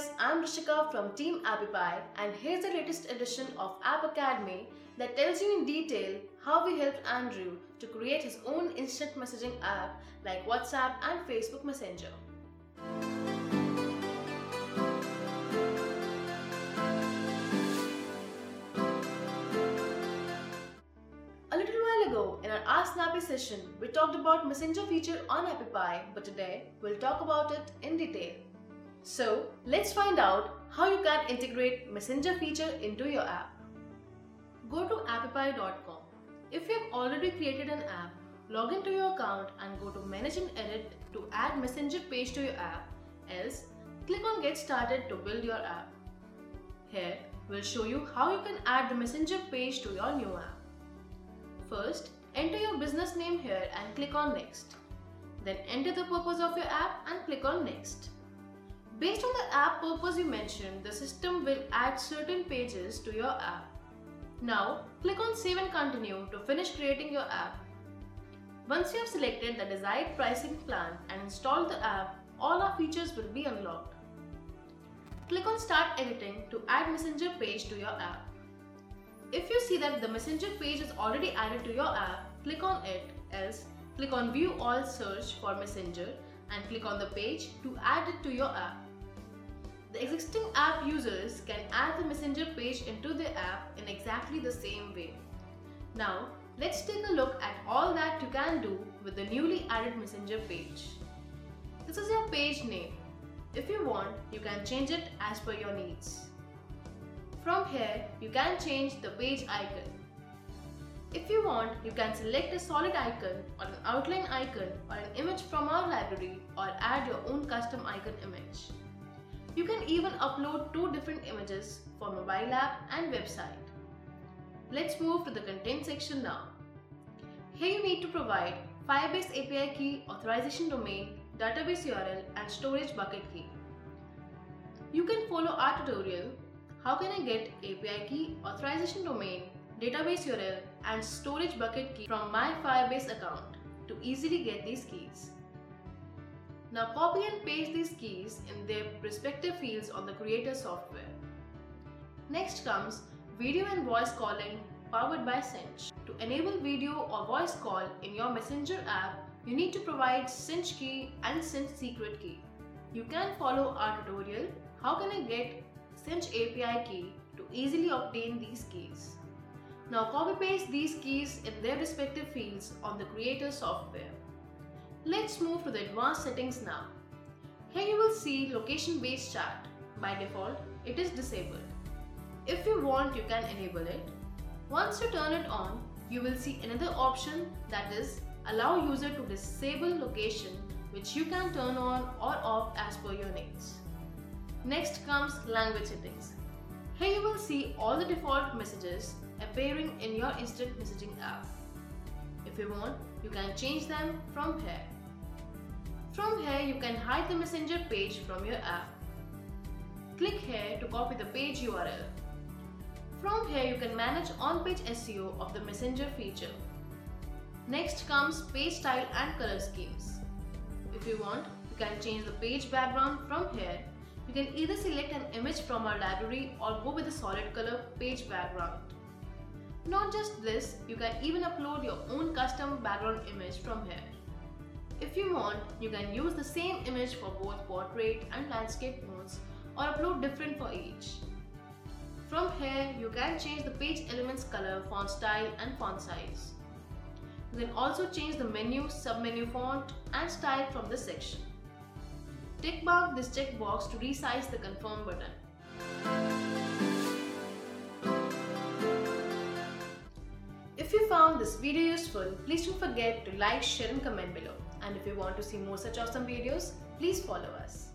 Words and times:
guys, 0.00 0.10
I'm 0.18 0.42
Rishika 0.42 0.90
from 0.90 1.12
Team 1.14 1.42
Appy 1.44 1.66
Pie 1.66 1.98
and 2.16 2.32
here's 2.34 2.62
the 2.64 2.70
latest 2.70 3.10
edition 3.10 3.46
of 3.58 3.76
App 3.84 4.04
Academy 4.04 4.68
that 4.96 5.16
tells 5.16 5.40
you 5.40 5.58
in 5.58 5.66
detail 5.66 6.16
how 6.44 6.64
we 6.64 6.78
helped 6.78 7.06
Andrew 7.06 7.56
to 7.80 7.86
create 7.86 8.22
his 8.22 8.38
own 8.46 8.70
instant 8.76 9.14
messaging 9.16 9.52
app 9.62 10.00
like 10.24 10.46
WhatsApp 10.46 10.92
and 11.02 11.20
Facebook 11.28 11.64
Messenger. 11.64 12.12
A 21.52 21.56
little 21.56 21.80
while 21.86 22.08
ago 22.08 22.38
in 22.42 22.50
our 22.50 22.62
Ask 22.66 22.94
Snappy 22.94 23.20
session, 23.20 23.60
we 23.80 23.88
talked 23.88 24.14
about 24.14 24.48
Messenger 24.48 24.86
feature 24.86 25.20
on 25.28 25.46
Appy 25.46 25.64
Pie, 25.64 26.02
but 26.14 26.24
today 26.24 26.62
we'll 26.80 26.96
talk 26.96 27.20
about 27.20 27.52
it 27.52 27.72
in 27.82 27.96
detail. 27.98 28.32
So 29.02 29.46
let's 29.66 29.92
find 29.92 30.18
out 30.18 30.60
how 30.68 30.90
you 30.90 31.02
can 31.02 31.28
integrate 31.28 31.92
Messenger 31.92 32.34
feature 32.34 32.70
into 32.82 33.10
your 33.10 33.22
app. 33.22 33.54
Go 34.70 34.86
to 34.88 34.94
appypie.com. 35.10 35.98
If 36.52 36.68
you 36.68 36.74
have 36.74 36.92
already 36.92 37.30
created 37.30 37.68
an 37.68 37.82
app, 37.82 38.14
log 38.48 38.72
into 38.72 38.90
your 38.90 39.14
account 39.14 39.50
and 39.60 39.80
go 39.80 39.90
to 39.90 40.06
Manage 40.06 40.36
and 40.36 40.50
Edit 40.56 40.92
to 41.12 41.24
add 41.32 41.58
Messenger 41.60 42.00
page 42.10 42.32
to 42.34 42.42
your 42.42 42.56
app. 42.56 42.88
Else, 43.30 43.64
click 44.06 44.22
on 44.24 44.42
Get 44.42 44.58
Started 44.58 45.08
to 45.08 45.16
build 45.16 45.44
your 45.44 45.54
app. 45.54 45.92
Here, 46.88 47.18
we'll 47.48 47.62
show 47.62 47.84
you 47.84 48.06
how 48.14 48.32
you 48.32 48.42
can 48.42 48.56
add 48.66 48.90
the 48.90 48.94
Messenger 48.94 49.38
page 49.50 49.82
to 49.82 49.94
your 49.94 50.14
new 50.14 50.36
app. 50.36 50.58
First, 51.68 52.10
enter 52.34 52.58
your 52.58 52.78
business 52.78 53.16
name 53.16 53.38
here 53.38 53.62
and 53.78 53.94
click 53.94 54.14
on 54.14 54.34
Next. 54.34 54.74
Then 55.44 55.56
enter 55.68 55.92
the 55.92 56.04
purpose 56.04 56.40
of 56.40 56.56
your 56.56 56.66
app 56.66 57.06
and 57.08 57.24
click 57.24 57.44
on 57.44 57.64
Next. 57.64 58.10
Based 59.00 59.24
on 59.24 59.32
the 59.32 59.56
app 59.56 59.80
purpose 59.80 60.18
you 60.18 60.26
mentioned, 60.26 60.84
the 60.84 60.92
system 60.92 61.42
will 61.42 61.62
add 61.72 61.98
certain 61.98 62.44
pages 62.44 62.98
to 62.98 63.14
your 63.14 63.30
app. 63.30 63.66
Now, 64.42 64.82
click 65.00 65.18
on 65.18 65.34
Save 65.34 65.56
and 65.56 65.72
Continue 65.72 66.26
to 66.30 66.40
finish 66.40 66.76
creating 66.76 67.10
your 67.10 67.24
app. 67.30 67.56
Once 68.68 68.92
you 68.92 68.98
have 68.98 69.08
selected 69.08 69.58
the 69.58 69.64
desired 69.64 70.14
pricing 70.16 70.54
plan 70.66 70.98
and 71.08 71.22
installed 71.22 71.70
the 71.70 71.82
app, 71.82 72.16
all 72.38 72.60
our 72.60 72.76
features 72.76 73.16
will 73.16 73.28
be 73.28 73.44
unlocked. 73.44 73.94
Click 75.28 75.46
on 75.46 75.58
Start 75.58 75.98
Editing 75.98 76.42
to 76.50 76.60
add 76.68 76.92
Messenger 76.92 77.30
page 77.40 77.70
to 77.70 77.78
your 77.78 77.96
app. 78.08 78.28
If 79.32 79.48
you 79.48 79.60
see 79.62 79.78
that 79.78 80.02
the 80.02 80.08
Messenger 80.08 80.50
page 80.60 80.82
is 80.82 80.92
already 80.98 81.30
added 81.30 81.64
to 81.64 81.74
your 81.74 81.96
app, 81.96 82.42
click 82.44 82.62
on 82.62 82.84
it, 82.84 83.08
else 83.32 83.64
click 83.96 84.12
on 84.12 84.30
View 84.34 84.52
All 84.60 84.84
Search 84.84 85.36
for 85.40 85.54
Messenger 85.54 86.08
and 86.50 86.68
click 86.68 86.84
on 86.84 86.98
the 86.98 87.06
page 87.06 87.48
to 87.62 87.78
add 87.82 88.06
it 88.06 88.22
to 88.24 88.30
your 88.30 88.48
app. 88.48 88.89
The 89.92 90.02
existing 90.02 90.44
app 90.54 90.86
users 90.86 91.42
can 91.46 91.58
add 91.72 91.98
the 91.98 92.04
Messenger 92.04 92.46
page 92.56 92.82
into 92.82 93.12
their 93.12 93.36
app 93.36 93.76
in 93.76 93.88
exactly 93.88 94.38
the 94.38 94.52
same 94.52 94.94
way. 94.94 95.14
Now, 95.96 96.28
let's 96.60 96.82
take 96.82 97.08
a 97.08 97.12
look 97.12 97.42
at 97.42 97.56
all 97.66 97.92
that 97.94 98.22
you 98.22 98.28
can 98.28 98.62
do 98.62 98.78
with 99.02 99.16
the 99.16 99.24
newly 99.24 99.66
added 99.68 99.96
Messenger 99.96 100.38
page. 100.48 100.84
This 101.88 101.96
is 101.96 102.08
your 102.08 102.28
page 102.28 102.62
name. 102.62 102.92
If 103.56 103.68
you 103.68 103.84
want, 103.84 104.14
you 104.30 104.38
can 104.38 104.64
change 104.64 104.92
it 104.92 105.08
as 105.20 105.40
per 105.40 105.54
your 105.54 105.72
needs. 105.72 106.20
From 107.42 107.66
here, 107.66 108.04
you 108.20 108.30
can 108.30 108.60
change 108.60 109.00
the 109.02 109.10
page 109.10 109.44
icon. 109.48 109.90
If 111.12 111.28
you 111.28 111.44
want, 111.44 111.72
you 111.84 111.90
can 111.90 112.14
select 112.14 112.54
a 112.54 112.60
solid 112.60 112.94
icon 112.94 113.42
or 113.58 113.66
an 113.66 113.74
outline 113.84 114.26
icon 114.26 114.68
or 114.88 114.96
an 114.96 115.10
image 115.16 115.42
from 115.42 115.68
our 115.68 115.88
library 115.88 116.38
or 116.56 116.70
add 116.78 117.08
your 117.08 117.18
own 117.26 117.46
custom 117.46 117.84
icon 117.84 118.14
image. 118.22 118.70
You 119.56 119.64
can 119.64 119.82
even 119.88 120.12
upload 120.12 120.72
two 120.72 120.92
different 120.92 121.22
images 121.26 121.80
for 121.98 122.12
mobile 122.12 122.52
app 122.52 122.82
and 122.96 123.12
website. 123.12 123.66
Let's 124.70 125.00
move 125.00 125.24
to 125.24 125.30
the 125.30 125.40
content 125.40 125.86
section 125.86 126.22
now. 126.22 126.48
Here 127.54 127.76
you 127.76 127.82
need 127.82 128.02
to 128.02 128.08
provide 128.08 128.54
Firebase 128.88 129.30
API 129.30 129.74
key, 129.76 130.04
authorization 130.08 130.68
domain, 130.68 131.20
database 131.38 131.84
URL 131.84 132.22
and 132.36 132.50
storage 132.50 132.94
bucket 132.94 133.22
key. 133.32 133.46
You 134.92 135.04
can 135.04 135.28
follow 135.28 135.52
our 135.52 135.84
tutorial 135.84 136.30
How 136.82 136.94
can 136.96 137.12
I 137.12 137.20
get 137.20 137.50
API 137.58 138.06
key, 138.08 138.36
authorization 138.44 139.04
domain, 139.04 139.42
database 139.80 140.24
URL 140.24 140.60
and 140.86 141.04
storage 141.04 141.58
bucket 141.58 141.94
key 141.94 142.06
from 142.06 142.32
my 142.32 142.54
Firebase 142.64 143.10
account 143.14 143.58
to 143.88 143.96
easily 144.00 144.42
get 144.44 144.64
these 144.64 144.84
keys. 144.84 145.30
Now 146.72 146.92
copy 146.94 147.22
and 147.26 147.44
paste 147.44 147.72
these 147.74 147.90
keys 147.98 148.42
in 148.48 148.64
their 148.66 148.84
respective 149.02 149.58
fields 149.58 149.90
on 149.90 150.06
the 150.06 150.12
creator 150.12 150.54
software. 150.54 151.10
Next 152.28 152.64
comes 152.64 153.00
video 153.40 153.66
and 153.66 153.84
voice 153.84 154.12
calling 154.12 154.60
powered 154.92 155.26
by 155.26 155.40
Sinch. 155.40 155.90
To 156.06 156.16
enable 156.24 156.58
video 156.58 157.08
or 157.10 157.26
voice 157.26 157.56
call 157.56 157.88
in 158.02 158.14
your 158.14 158.32
Messenger 158.32 158.78
app, 158.86 159.28
you 159.44 159.56
need 159.56 159.72
to 159.72 159.80
provide 159.80 160.30
Sinch 160.30 160.78
key 160.78 161.10
and 161.24 161.42
Sinch 161.42 161.70
secret 161.74 162.20
key. 162.20 162.40
You 162.94 163.02
can 163.02 163.34
follow 163.36 163.74
our 163.76 163.98
tutorial 163.98 164.46
How 164.80 164.94
can 164.94 165.10
I 165.10 165.22
get 165.22 165.64
Sinch 165.96 166.28
API 166.28 166.84
key 166.88 167.12
to 167.36 167.46
easily 167.52 167.88
obtain 167.88 168.38
these 168.38 168.64
keys. 168.70 169.16
Now 169.90 170.04
copy 170.12 170.46
paste 170.46 170.70
these 170.70 170.94
keys 171.02 171.40
in 171.44 171.60
their 171.62 171.78
respective 171.78 172.28
fields 172.28 172.74
on 172.84 172.96
the 172.96 173.06
creator 173.06 173.50
software. 173.50 174.12
Let's 175.06 175.40
move 175.40 175.64
to 175.64 175.70
the 175.70 175.86
advanced 175.86 176.24
settings 176.24 176.62
now. 176.62 176.84
Here 177.70 177.86
you 177.88 177.96
will 177.96 178.12
see 178.12 178.52
location 178.52 178.98
based 178.98 179.32
chat. 179.32 179.66
By 179.98 180.14
default, 180.14 180.60
it 180.84 180.98
is 180.98 181.10
disabled. 181.10 181.60
If 182.46 182.66
you 182.66 182.82
want, 182.82 183.16
you 183.16 183.22
can 183.28 183.44
enable 183.44 183.86
it. 183.86 184.08
Once 184.68 185.00
you 185.00 185.10
turn 185.10 185.32
it 185.32 185.46
on, 185.48 185.82
you 186.10 186.20
will 186.20 186.36
see 186.36 186.60
another 186.62 186.92
option 186.94 187.50
that 187.70 187.92
is 187.92 188.20
allow 188.46 188.90
user 188.90 189.08
to 189.08 189.22
disable 189.22 189.98
location 189.98 190.52
which 190.90 191.14
you 191.14 191.24
can 191.24 191.52
turn 191.52 191.76
on 191.76 192.02
or 192.20 192.36
off 192.42 192.74
as 192.76 192.96
per 192.98 193.12
your 193.12 193.30
needs. 193.30 193.74
Next 194.64 195.06
comes 195.06 195.32
language 195.46 195.86
settings. 195.86 196.32
Here 196.98 197.14
you 197.14 197.22
will 197.22 197.38
see 197.38 197.74
all 197.78 197.98
the 197.98 198.04
default 198.04 198.54
messages 198.54 199.14
appearing 199.40 199.98
in 200.00 200.14
your 200.14 200.32
instant 200.38 200.78
messaging 200.78 201.12
app. 201.22 201.46
If 202.52 202.58
you 202.58 202.70
want, 202.70 202.96
you 203.22 203.30
can 203.30 203.54
change 203.56 203.86
them 203.86 204.20
from 204.34 204.60
here. 204.62 204.80
From 206.12 206.42
here, 206.42 206.60
you 206.60 206.74
can 206.80 206.96
hide 206.96 207.28
the 207.30 207.36
messenger 207.36 207.78
page 207.88 208.18
from 208.26 208.44
your 208.44 208.56
app. 208.56 208.88
Click 210.18 210.34
here 210.34 210.78
to 210.80 210.86
copy 210.86 211.14
the 211.14 211.26
page 211.26 211.60
URL. 211.60 212.04
From 213.20 213.46
here, 213.48 213.64
you 213.64 213.76
can 213.76 213.94
manage 213.94 214.30
on-page 214.40 214.80
SEO 214.80 215.38
of 215.40 215.54
the 215.54 215.60
messenger 215.60 216.06
feature. 216.16 216.50
Next 217.68 218.08
comes 218.08 218.42
page 218.42 218.74
style 218.80 219.06
and 219.14 219.38
color 219.38 219.60
schemes. 219.60 220.18
If 220.94 221.06
you 221.06 221.18
want, 221.18 221.46
you 221.70 221.76
can 221.78 222.00
change 222.00 222.24
the 222.24 222.32
page 222.32 222.70
background 222.70 223.20
from 223.28 223.56
here. 223.56 223.78
You 224.26 224.34
can 224.34 224.54
either 224.56 224.76
select 224.76 225.12
an 225.12 225.22
image 225.32 225.60
from 225.60 225.86
our 225.86 225.98
library 225.98 226.52
or 226.60 226.80
go 226.82 226.90
with 226.90 227.06
a 227.06 227.12
solid 227.12 227.54
color 227.54 227.84
page 227.98 228.28
background. 228.28 228.80
Not 229.86 230.12
just 230.12 230.42
this, 230.42 230.76
you 230.86 230.96
can 230.96 231.12
even 231.22 231.42
upload 231.42 231.84
your 231.84 231.98
own 232.10 232.34
custom 232.34 232.78
background 232.82 233.20
image 233.32 233.58
from 233.58 233.84
here. 233.86 234.04
If 235.00 235.16
you 235.16 235.34
want, 235.34 235.58
you 235.80 235.88
can 235.88 236.14
use 236.14 236.34
the 236.34 236.44
same 236.44 236.84
image 236.86 237.14
for 237.14 237.30
both 237.42 237.66
portrait 237.66 238.24
and 238.32 238.50
landscape 238.50 239.02
modes 239.08 239.40
or 239.76 239.84
upload 239.84 240.20
different 240.20 240.58
for 240.58 240.70
each. 240.72 241.14
From 242.28 242.52
here, 242.60 242.94
you 243.00 243.08
can 243.08 243.38
change 243.38 243.64
the 243.64 243.70
page 243.70 244.02
elements 244.12 244.44
color, 244.44 244.82
font 244.90 245.10
style 245.10 245.48
and 245.58 245.76
font 245.78 246.00
size. 246.00 246.52
You 247.52 247.66
can 247.66 247.74
also 247.74 248.08
change 248.08 248.36
the 248.36 248.44
menu, 248.44 248.82
submenu 248.84 249.50
font 249.50 249.92
and 250.12 250.30
style 250.30 250.70
from 250.70 250.88
this 250.90 251.06
section. 251.06 251.40
Tick 252.60 252.84
mark 252.84 253.16
this 253.16 253.28
checkbox 253.30 253.90
to 253.90 253.96
resize 253.96 254.50
the 254.50 254.58
confirm 254.58 255.04
button. 255.06 256.19
If 260.92 260.94
you 260.94 261.08
found 261.08 261.40
this 261.40 261.54
video 261.54 261.82
useful, 261.82 262.32
please 262.44 262.66
don't 262.66 262.80
forget 262.80 263.24
to 263.24 263.38
like, 263.38 263.62
share 263.62 263.90
and 263.90 264.02
comment 264.02 264.34
below. 264.34 264.54
And 264.82 264.96
if 264.96 265.06
you 265.06 265.14
want 265.14 265.36
to 265.36 265.42
see 265.44 265.56
more 265.56 265.78
such 265.78 265.98
awesome 265.98 266.26
videos, 266.26 266.72
please 266.98 267.22
follow 267.22 267.48
us. 267.62 267.89